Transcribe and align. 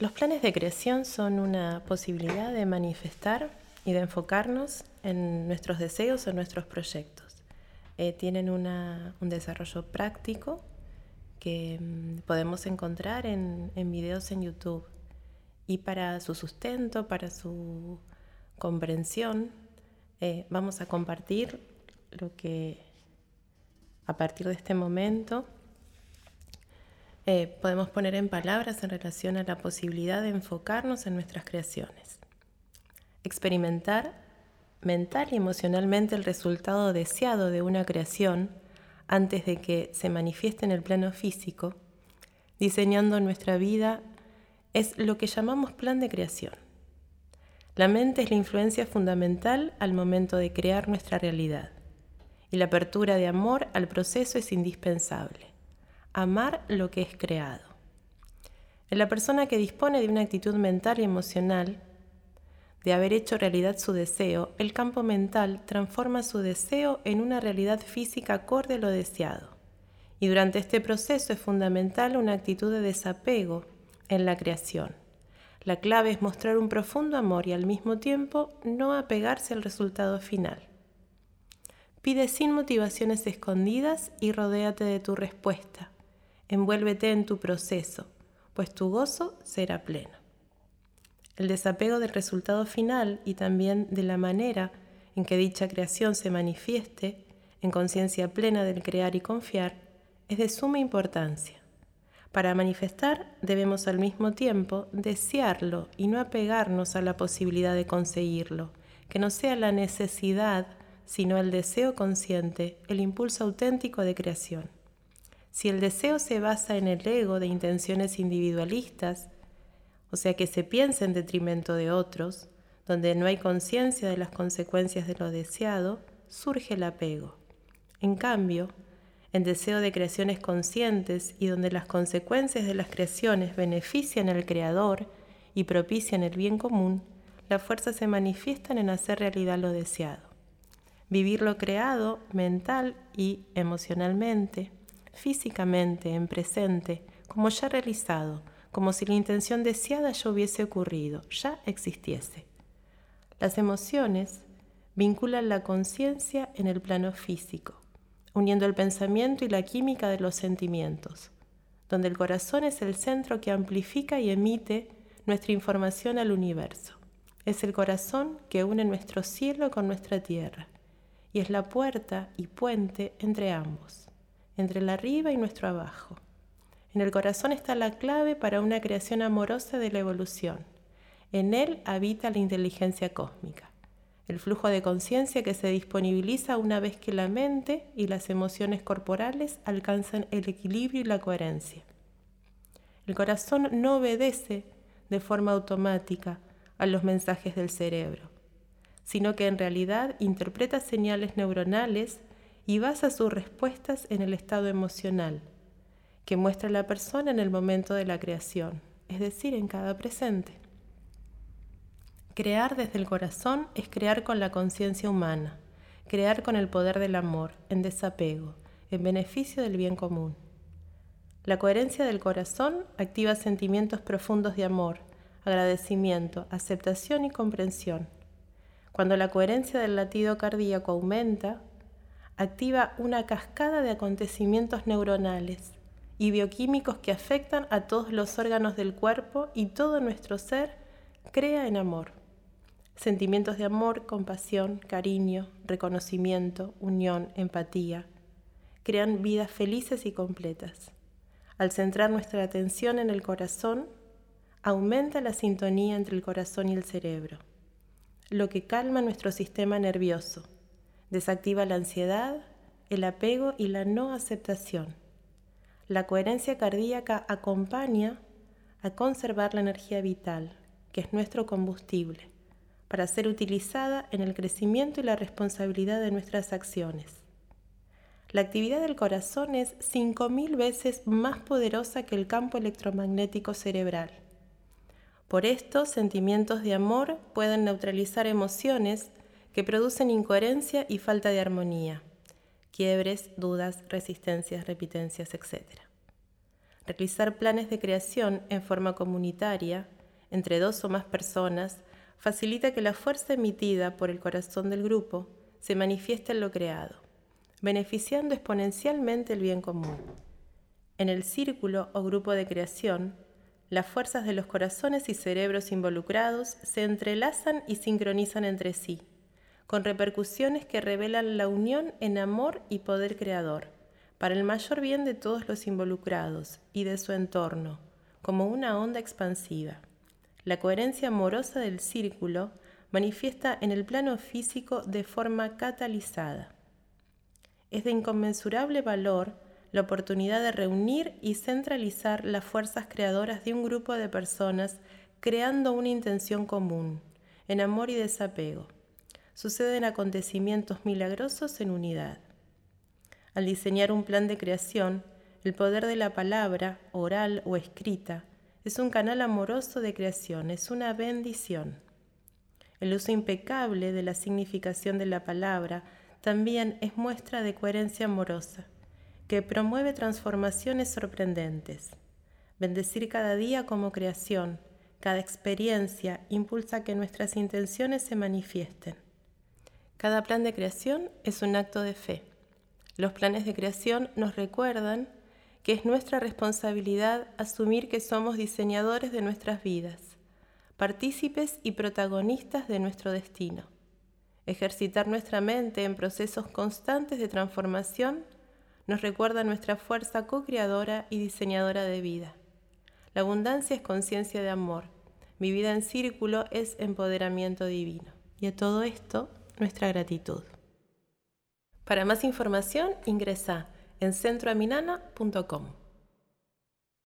Los 0.00 0.12
planes 0.12 0.42
de 0.42 0.52
creación 0.52 1.04
son 1.04 1.40
una 1.40 1.82
posibilidad 1.84 2.52
de 2.52 2.66
manifestar 2.66 3.50
y 3.84 3.92
de 3.92 3.98
enfocarnos 3.98 4.84
en 5.02 5.48
nuestros 5.48 5.80
deseos 5.80 6.24
o 6.28 6.32
nuestros 6.32 6.66
proyectos. 6.66 7.34
Eh, 7.96 8.12
tienen 8.12 8.48
un 8.48 9.28
desarrollo 9.28 9.82
práctico 9.82 10.60
que 11.40 11.80
mm, 11.80 12.18
podemos 12.20 12.66
encontrar 12.66 13.26
en, 13.26 13.72
videos 13.74 14.30
en 14.30 14.42
YouTube. 14.42 14.84
Y 15.66 15.78
para 15.78 16.20
su 16.20 16.36
sustento, 16.36 17.08
para 17.08 17.28
su 17.28 17.98
comprensión, 18.56 19.50
eh, 20.20 20.46
vamos 20.48 20.80
a 20.80 20.86
compartir 20.86 21.60
lo 22.12 22.36
que 22.36 22.78
a 24.06 24.16
partir 24.16 24.46
de 24.46 24.54
este 24.54 24.74
momento 24.74 25.44
eh, 27.30 27.46
podemos 27.60 27.90
poner 27.90 28.14
en 28.14 28.30
palabras 28.30 28.82
en 28.82 28.88
relación 28.88 29.36
a 29.36 29.42
la 29.42 29.58
posibilidad 29.58 30.22
de 30.22 30.30
enfocarnos 30.30 31.06
en 31.06 31.12
nuestras 31.12 31.44
creaciones. 31.44 32.18
Experimentar 33.22 34.14
mental 34.80 35.28
y 35.30 35.36
emocionalmente 35.36 36.14
el 36.14 36.24
resultado 36.24 36.94
deseado 36.94 37.50
de 37.50 37.60
una 37.60 37.84
creación 37.84 38.48
antes 39.08 39.44
de 39.44 39.60
que 39.60 39.90
se 39.92 40.08
manifieste 40.08 40.64
en 40.64 40.72
el 40.72 40.82
plano 40.82 41.12
físico, 41.12 41.74
diseñando 42.58 43.20
nuestra 43.20 43.58
vida, 43.58 44.00
es 44.72 44.96
lo 44.96 45.18
que 45.18 45.26
llamamos 45.26 45.72
plan 45.72 46.00
de 46.00 46.08
creación. 46.08 46.54
La 47.76 47.88
mente 47.88 48.22
es 48.22 48.30
la 48.30 48.36
influencia 48.36 48.86
fundamental 48.86 49.74
al 49.80 49.92
momento 49.92 50.38
de 50.38 50.54
crear 50.54 50.88
nuestra 50.88 51.18
realidad 51.18 51.72
y 52.50 52.56
la 52.56 52.64
apertura 52.64 53.16
de 53.16 53.26
amor 53.26 53.68
al 53.74 53.86
proceso 53.86 54.38
es 54.38 54.50
indispensable. 54.50 55.57
Amar 56.12 56.64
lo 56.68 56.90
que 56.90 57.02
es 57.02 57.16
creado. 57.16 57.64
En 58.90 58.98
la 58.98 59.08
persona 59.08 59.46
que 59.46 59.58
dispone 59.58 60.00
de 60.00 60.08
una 60.08 60.22
actitud 60.22 60.54
mental 60.54 60.98
y 60.98 61.04
emocional, 61.04 61.82
de 62.84 62.92
haber 62.94 63.12
hecho 63.12 63.36
realidad 63.36 63.76
su 63.78 63.92
deseo, 63.92 64.54
el 64.58 64.72
campo 64.72 65.02
mental 65.02 65.62
transforma 65.66 66.22
su 66.22 66.38
deseo 66.38 67.00
en 67.04 67.20
una 67.20 67.40
realidad 67.40 67.80
física 67.80 68.34
acorde 68.34 68.74
a 68.74 68.78
lo 68.78 68.88
deseado. 68.88 69.56
Y 70.20 70.28
durante 70.28 70.58
este 70.58 70.80
proceso 70.80 71.32
es 71.32 71.38
fundamental 71.38 72.16
una 72.16 72.32
actitud 72.32 72.72
de 72.72 72.80
desapego 72.80 73.64
en 74.08 74.24
la 74.24 74.36
creación. 74.36 74.96
La 75.62 75.80
clave 75.80 76.10
es 76.10 76.22
mostrar 76.22 76.56
un 76.56 76.70
profundo 76.70 77.18
amor 77.18 77.46
y 77.46 77.52
al 77.52 77.66
mismo 77.66 77.98
tiempo 77.98 78.52
no 78.64 78.94
apegarse 78.94 79.52
al 79.52 79.62
resultado 79.62 80.18
final. 80.20 80.66
Pide 82.00 82.28
sin 82.28 82.52
motivaciones 82.52 83.26
escondidas 83.26 84.12
y 84.18 84.32
rodéate 84.32 84.84
de 84.84 84.98
tu 84.98 85.14
respuesta. 85.14 85.90
Envuélvete 86.48 87.12
en 87.12 87.26
tu 87.26 87.38
proceso, 87.38 88.06
pues 88.54 88.74
tu 88.74 88.90
gozo 88.90 89.38
será 89.44 89.82
pleno 89.82 90.18
el 91.38 91.46
desapego 91.46 92.00
del 92.00 92.10
resultado 92.10 92.66
final 92.66 93.20
y 93.24 93.34
también 93.34 93.86
de 93.90 94.02
la 94.02 94.18
manera 94.18 94.72
en 95.14 95.24
que 95.24 95.36
dicha 95.36 95.68
creación 95.68 96.16
se 96.16 96.30
manifieste 96.30 97.24
en 97.62 97.70
conciencia 97.70 98.34
plena 98.34 98.64
del 98.64 98.82
crear 98.82 99.14
y 99.14 99.20
confiar 99.20 99.76
es 100.28 100.38
de 100.38 100.48
suma 100.48 100.80
importancia. 100.80 101.56
Para 102.32 102.54
manifestar 102.54 103.36
debemos 103.40 103.86
al 103.86 104.00
mismo 104.00 104.32
tiempo 104.32 104.88
desearlo 104.92 105.88
y 105.96 106.08
no 106.08 106.20
apegarnos 106.20 106.96
a 106.96 107.02
la 107.02 107.16
posibilidad 107.16 107.74
de 107.74 107.86
conseguirlo, 107.86 108.70
que 109.08 109.20
no 109.20 109.30
sea 109.30 109.54
la 109.54 109.70
necesidad, 109.70 110.66
sino 111.06 111.38
el 111.38 111.52
deseo 111.52 111.94
consciente, 111.94 112.78
el 112.88 113.00
impulso 113.00 113.44
auténtico 113.44 114.02
de 114.02 114.14
creación. 114.16 114.68
Si 115.50 115.68
el 115.68 115.80
deseo 115.80 116.18
se 116.18 116.40
basa 116.40 116.76
en 116.76 116.88
el 116.88 117.06
ego 117.06 117.40
de 117.40 117.46
intenciones 117.46 118.18
individualistas, 118.18 119.28
o 120.10 120.16
sea 120.16 120.34
que 120.34 120.46
se 120.46 120.64
piensa 120.64 121.04
en 121.04 121.12
detrimento 121.12 121.74
de 121.74 121.90
otros, 121.90 122.48
donde 122.86 123.14
no 123.14 123.26
hay 123.26 123.36
conciencia 123.36 124.08
de 124.08 124.16
las 124.16 124.30
consecuencias 124.30 125.06
de 125.06 125.14
lo 125.14 125.30
deseado, 125.30 126.00
surge 126.28 126.74
el 126.74 126.82
apego. 126.82 127.36
En 128.00 128.14
cambio, 128.14 128.68
en 129.32 129.44
deseo 129.44 129.80
de 129.80 129.92
creaciones 129.92 130.38
conscientes 130.38 131.34
y 131.38 131.48
donde 131.48 131.70
las 131.70 131.84
consecuencias 131.86 132.66
de 132.66 132.74
las 132.74 132.88
creaciones 132.88 133.56
benefician 133.56 134.28
al 134.30 134.46
creador 134.46 135.06
y 135.54 135.64
propician 135.64 136.22
el 136.22 136.36
bien 136.36 136.56
común, 136.56 137.02
las 137.48 137.62
fuerzas 137.62 137.96
se 137.96 138.06
manifiestan 138.06 138.78
en 138.78 138.90
hacer 138.90 139.18
realidad 139.18 139.58
lo 139.58 139.72
deseado. 139.72 140.22
Vivir 141.10 141.42
lo 141.42 141.58
creado 141.58 142.20
mental 142.32 142.94
y 143.16 143.40
emocionalmente, 143.54 144.70
físicamente, 145.18 146.14
en 146.14 146.28
presente, 146.28 147.02
como 147.26 147.48
ya 147.48 147.68
realizado, 147.68 148.42
como 148.70 148.92
si 148.92 149.04
la 149.04 149.14
intención 149.14 149.62
deseada 149.62 150.12
ya 150.12 150.30
hubiese 150.30 150.62
ocurrido, 150.62 151.22
ya 151.30 151.60
existiese. 151.66 152.44
Las 153.40 153.58
emociones 153.58 154.40
vinculan 154.94 155.48
la 155.48 155.62
conciencia 155.62 156.50
en 156.54 156.66
el 156.66 156.80
plano 156.80 157.12
físico, 157.12 157.80
uniendo 158.34 158.66
el 158.66 158.74
pensamiento 158.74 159.44
y 159.44 159.48
la 159.48 159.62
química 159.62 160.08
de 160.08 160.18
los 160.18 160.34
sentimientos, 160.34 161.30
donde 161.88 162.08
el 162.08 162.16
corazón 162.16 162.64
es 162.64 162.82
el 162.82 162.94
centro 162.94 163.40
que 163.40 163.50
amplifica 163.50 164.20
y 164.20 164.30
emite 164.30 164.88
nuestra 165.26 165.52
información 165.52 166.18
al 166.18 166.32
universo. 166.32 166.94
Es 167.44 167.64
el 167.64 167.72
corazón 167.72 168.38
que 168.48 168.64
une 168.64 168.84
nuestro 168.84 169.22
cielo 169.22 169.70
con 169.70 169.86
nuestra 169.86 170.20
tierra 170.20 170.68
y 171.32 171.40
es 171.40 171.50
la 171.50 171.68
puerta 171.68 172.28
y 172.36 172.46
puente 172.46 173.12
entre 173.18 173.52
ambos, 173.52 174.08
entre 174.58 174.80
el 174.80 174.90
arriba 174.90 175.32
y 175.32 175.38
nuestro 175.38 175.68
abajo. 175.68 176.16
En 176.94 177.00
el 177.00 177.10
corazón 177.10 177.52
está 177.52 177.74
la 177.74 177.92
clave 177.92 178.36
para 178.36 178.60
una 178.60 178.80
creación 178.80 179.22
amorosa 179.22 179.78
de 179.78 179.90
la 179.90 180.00
evolución. 180.00 180.58
En 181.32 181.54
él 181.54 181.80
habita 181.84 182.30
la 182.30 182.38
inteligencia 182.38 183.14
cósmica, 183.14 183.70
el 184.26 184.38
flujo 184.38 184.68
de 184.68 184.82
conciencia 184.82 185.42
que 185.42 185.54
se 185.54 185.68
disponibiliza 185.68 186.58
una 186.58 186.80
vez 186.80 186.96
que 186.96 187.12
la 187.12 187.28
mente 187.28 187.86
y 187.96 188.08
las 188.08 188.30
emociones 188.30 188.82
corporales 188.82 189.58
alcanzan 189.64 190.26
el 190.30 190.48
equilibrio 190.48 191.00
y 191.00 191.04
la 191.04 191.18
coherencia. 191.18 191.82
El 193.06 193.14
corazón 193.14 193.68
no 193.72 193.96
obedece 193.96 194.64
de 195.08 195.20
forma 195.20 195.52
automática 195.52 196.40
a 196.76 196.86
los 196.86 197.04
mensajes 197.04 197.54
del 197.54 197.70
cerebro, 197.70 198.28
sino 199.04 199.34
que 199.34 199.46
en 199.46 199.56
realidad 199.56 200.16
interpreta 200.18 200.80
señales 200.80 201.36
neuronales 201.36 202.20
y 202.68 202.80
basa 202.80 203.08
sus 203.08 203.32
respuestas 203.32 204.06
en 204.10 204.20
el 204.20 204.34
estado 204.34 204.68
emocional 204.68 205.40
que 206.26 206.36
muestra 206.36 206.68
la 206.68 206.86
persona 206.86 207.30
en 207.30 207.38
el 207.38 207.48
momento 207.48 207.94
de 207.94 208.04
la 208.04 208.20
creación, 208.20 208.82
es 209.08 209.20
decir, 209.20 209.54
en 209.54 209.68
cada 209.68 209.96
presente. 209.96 210.52
Crear 212.34 212.76
desde 212.76 212.98
el 212.98 213.06
corazón 213.06 213.68
es 213.74 213.88
crear 213.88 214.22
con 214.22 214.38
la 214.38 214.52
conciencia 214.52 215.08
humana, 215.08 215.56
crear 216.08 216.42
con 216.42 216.56
el 216.56 216.68
poder 216.68 216.98
del 216.98 217.14
amor, 217.14 217.52
en 217.70 217.80
desapego, 217.80 218.52
en 218.90 219.02
beneficio 219.02 219.62
del 219.62 219.78
bien 219.78 219.96
común. 219.96 220.36
La 221.44 221.58
coherencia 221.58 222.04
del 222.04 222.20
corazón 222.20 222.84
activa 222.98 223.34
sentimientos 223.34 224.02
profundos 224.02 224.56
de 224.56 224.64
amor, 224.64 224.98
agradecimiento, 225.46 226.46
aceptación 226.50 227.24
y 227.24 227.30
comprensión. 227.30 228.08
Cuando 228.92 229.16
la 229.16 229.30
coherencia 229.30 229.80
del 229.80 229.96
latido 229.96 230.36
cardíaco 230.36 230.92
aumenta, 230.92 231.62
activa 232.38 232.94
una 232.98 233.26
cascada 233.26 233.82
de 233.82 233.90
acontecimientos 233.90 234.86
neuronales 234.86 235.72
y 236.18 236.30
bioquímicos 236.30 236.98
que 236.98 237.10
afectan 237.10 237.66
a 237.70 237.82
todos 237.88 238.12
los 238.12 238.38
órganos 238.38 238.76
del 238.76 238.94
cuerpo 238.94 239.48
y 239.54 239.66
todo 239.66 239.98
nuestro 239.98 240.38
ser 240.38 240.76
crea 241.32 241.66
en 241.66 241.76
amor. 241.76 242.12
Sentimientos 242.94 243.58
de 243.58 243.64
amor, 243.64 244.06
compasión, 244.06 244.78
cariño, 244.78 245.48
reconocimiento, 245.66 246.74
unión, 246.80 247.28
empatía, 247.34 248.06
crean 248.84 249.20
vidas 249.20 249.50
felices 249.50 250.06
y 250.06 250.12
completas. 250.12 250.92
Al 251.58 251.72
centrar 251.72 252.08
nuestra 252.08 252.44
atención 252.44 253.00
en 253.00 253.10
el 253.10 253.20
corazón, 253.20 253.88
aumenta 254.62 255.20
la 255.20 255.32
sintonía 255.32 255.96
entre 255.96 256.14
el 256.14 256.22
corazón 256.22 256.68
y 256.68 256.74
el 256.74 256.84
cerebro, 256.84 257.38
lo 258.30 258.48
que 258.48 258.64
calma 258.64 259.02
nuestro 259.02 259.32
sistema 259.32 259.80
nervioso, 259.80 260.44
desactiva 261.10 261.64
la 261.64 261.76
ansiedad, 261.76 262.36
el 262.90 263.04
apego 263.04 263.54
y 263.58 263.68
la 263.68 263.84
no 263.84 264.12
aceptación 264.12 264.94
la 265.88 266.06
coherencia 266.06 266.58
cardíaca 266.58 267.24
acompaña 267.28 268.20
a 268.82 268.90
conservar 268.90 269.54
la 269.54 269.60
energía 269.60 270.02
vital, 270.02 270.52
que 270.92 271.00
es 271.00 271.14
nuestro 271.14 271.46
combustible, 271.46 272.28
para 272.88 273.06
ser 273.06 273.26
utilizada 273.26 274.06
en 274.10 274.20
el 274.20 274.34
crecimiento 274.34 275.00
y 275.00 275.04
la 275.04 275.16
responsabilidad 275.16 276.02
de 276.02 276.10
nuestras 276.10 276.52
acciones. 276.52 277.06
La 278.32 278.42
actividad 278.42 278.82
del 278.82 278.96
corazón 278.96 279.54
es 279.54 279.76
5.000 279.78 280.56
veces 280.58 281.06
más 281.06 281.38
poderosa 281.38 282.02
que 282.02 282.16
el 282.16 282.26
campo 282.26 282.58
electromagnético 282.58 283.54
cerebral. 283.54 284.10
Por 285.26 285.46
esto, 285.46 285.86
sentimientos 285.86 286.62
de 286.62 286.74
amor 286.74 287.16
pueden 287.32 287.64
neutralizar 287.64 288.26
emociones 288.26 289.10
que 289.58 289.64
producen 289.64 290.08
incoherencia 290.08 290.86
y 290.88 290.98
falta 290.98 291.30
de 291.30 291.40
armonía 291.40 292.00
quiebres, 292.70 293.30
dudas, 293.36 293.82
resistencias, 293.88 294.68
repitencias, 294.68 295.34
etc. 295.34 295.64
Realizar 296.86 297.38
planes 297.38 297.68
de 297.68 297.80
creación 297.80 298.40
en 298.50 298.62
forma 298.62 298.94
comunitaria, 298.94 299.88
entre 300.30 300.60
dos 300.60 300.84
o 300.84 300.88
más 300.88 301.04
personas, 301.06 301.78
facilita 302.18 302.72
que 302.72 302.82
la 302.82 302.92
fuerza 302.92 303.34
emitida 303.34 303.96
por 303.96 304.10
el 304.10 304.20
corazón 304.20 304.70
del 304.70 304.84
grupo 304.84 305.26
se 305.58 305.74
manifieste 305.74 306.30
en 306.30 306.38
lo 306.38 306.52
creado, 306.52 306.94
beneficiando 307.60 308.36
exponencialmente 308.36 309.32
el 309.32 309.40
bien 309.40 309.60
común. 309.60 309.96
En 310.98 311.08
el 311.08 311.24
círculo 311.24 311.88
o 311.94 312.04
grupo 312.04 312.30
de 312.30 312.46
creación, 312.46 313.16
las 313.70 313.86
fuerzas 313.86 314.24
de 314.24 314.34
los 314.34 314.46
corazones 314.46 315.08
y 315.08 315.14
cerebros 315.14 315.72
involucrados 315.72 316.46
se 316.62 316.84
entrelazan 316.84 317.64
y 317.66 317.74
sincronizan 317.74 318.44
entre 318.44 318.72
sí, 318.72 319.02
con 319.68 319.84
repercusiones 319.84 320.64
que 320.64 320.80
revelan 320.80 321.36
la 321.36 321.46
unión 321.46 321.92
en 322.00 322.16
amor 322.16 322.62
y 322.70 322.78
poder 322.78 323.18
creador 323.18 323.68
para 324.16 324.34
el 324.34 324.42
mayor 324.42 324.80
bien 324.80 325.04
de 325.04 325.12
todos 325.12 325.46
los 325.46 325.66
involucrados 325.66 326.58
y 326.72 326.84
de 326.84 326.96
su 326.96 327.12
entorno, 327.12 327.78
como 328.22 328.46
una 328.48 328.78
onda 328.78 328.98
expansiva. 328.98 329.82
La 330.44 330.58
coherencia 330.58 331.08
amorosa 331.08 331.60
del 331.60 331.80
círculo 331.80 332.50
manifiesta 332.92 333.58
en 333.60 333.70
el 333.70 333.84
plano 333.84 334.16
físico 334.16 334.80
de 334.84 335.04
forma 335.04 335.58
catalizada. 335.58 336.54
Es 337.70 337.84
de 337.84 337.90
inconmensurable 337.90 338.80
valor 338.80 339.34
la 339.72 339.82
oportunidad 339.82 340.40
de 340.40 340.52
reunir 340.52 341.12
y 341.20 341.34
centralizar 341.34 342.24
las 342.24 342.42
fuerzas 342.42 342.86
creadoras 342.88 343.44
de 343.44 343.52
un 343.52 343.64
grupo 343.64 343.92
de 343.92 344.08
personas 344.08 344.78
creando 345.20 345.72
una 345.72 345.90
intención 345.90 346.46
común, 346.46 347.02
en 347.48 347.60
amor 347.60 347.90
y 347.90 347.96
desapego. 347.96 348.77
Suceden 349.40 349.84
acontecimientos 349.84 350.78
milagrosos 350.82 351.60
en 351.60 351.70
unidad. 351.70 352.18
Al 353.34 353.46
diseñar 353.46 353.92
un 353.92 354.02
plan 354.02 354.26
de 354.26 354.36
creación, 354.36 355.04
el 355.44 355.54
poder 355.54 355.86
de 355.86 355.94
la 355.94 356.12
palabra, 356.12 356.80
oral 356.90 357.44
o 357.44 357.56
escrita, 357.56 358.24
es 358.64 358.80
un 358.80 358.90
canal 358.90 359.20
amoroso 359.20 359.80
de 359.80 359.94
creación, 359.94 360.50
es 360.50 360.72
una 360.72 360.92
bendición. 360.92 361.78
El 362.80 362.92
uso 362.92 363.12
impecable 363.12 363.92
de 363.92 364.02
la 364.02 364.14
significación 364.14 364.98
de 364.98 365.06
la 365.06 365.22
palabra 365.22 365.84
también 366.20 366.76
es 366.80 366.96
muestra 366.96 367.44
de 367.44 367.54
coherencia 367.54 368.06
amorosa, 368.06 368.66
que 369.28 369.40
promueve 369.42 369.92
transformaciones 369.92 370.90
sorprendentes. 370.90 371.90
Bendecir 372.58 373.08
cada 373.08 373.36
día 373.36 373.66
como 373.66 373.92
creación, 373.92 374.58
cada 374.98 375.20
experiencia 375.20 376.26
impulsa 376.28 376.82
que 376.82 376.96
nuestras 376.96 377.36
intenciones 377.36 378.02
se 378.02 378.16
manifiesten. 378.16 378.96
Cada 379.98 380.22
plan 380.22 380.44
de 380.44 380.54
creación 380.54 381.10
es 381.24 381.42
un 381.42 381.56
acto 381.56 381.82
de 381.82 381.92
fe. 381.92 382.22
Los 382.96 383.12
planes 383.12 383.44
de 383.44 383.52
creación 383.52 384.10
nos 384.14 384.36
recuerdan 384.36 385.08
que 385.64 385.72
es 385.72 385.84
nuestra 385.84 386.20
responsabilidad 386.20 387.26
asumir 387.36 387.88
que 387.88 388.00
somos 388.00 388.36
diseñadores 388.36 389.10
de 389.10 389.22
nuestras 389.22 389.62
vidas, 389.62 389.98
partícipes 390.76 391.58
y 391.64 391.72
protagonistas 391.72 392.68
de 392.68 392.78
nuestro 392.78 393.10
destino. 393.10 393.64
Ejercitar 394.46 395.08
nuestra 395.08 395.40
mente 395.40 395.82
en 395.82 395.96
procesos 395.96 396.46
constantes 396.46 397.18
de 397.18 397.26
transformación 397.26 398.24
nos 398.86 399.02
recuerda 399.02 399.42
nuestra 399.42 399.74
fuerza 399.74 400.28
co-creadora 400.28 401.08
y 401.10 401.18
diseñadora 401.18 401.82
de 401.82 402.00
vida. 402.00 402.34
La 403.14 403.22
abundancia 403.22 403.74
es 403.74 403.82
conciencia 403.82 404.42
de 404.42 404.50
amor. 404.50 404.84
Mi 405.40 405.50
vida 405.50 405.72
en 405.72 405.82
círculo 405.82 406.44
es 406.52 406.76
empoderamiento 406.78 407.66
divino. 407.66 408.12
Y 408.40 408.46
a 408.46 408.54
todo 408.54 408.84
esto, 408.84 409.28
nuestra 409.60 409.88
gratitud. 409.88 410.42
Para 411.84 412.04
más 412.04 412.24
información 412.24 412.90
ingresa 413.06 413.68
en 414.00 414.12
centroaminana.com. 414.12 415.66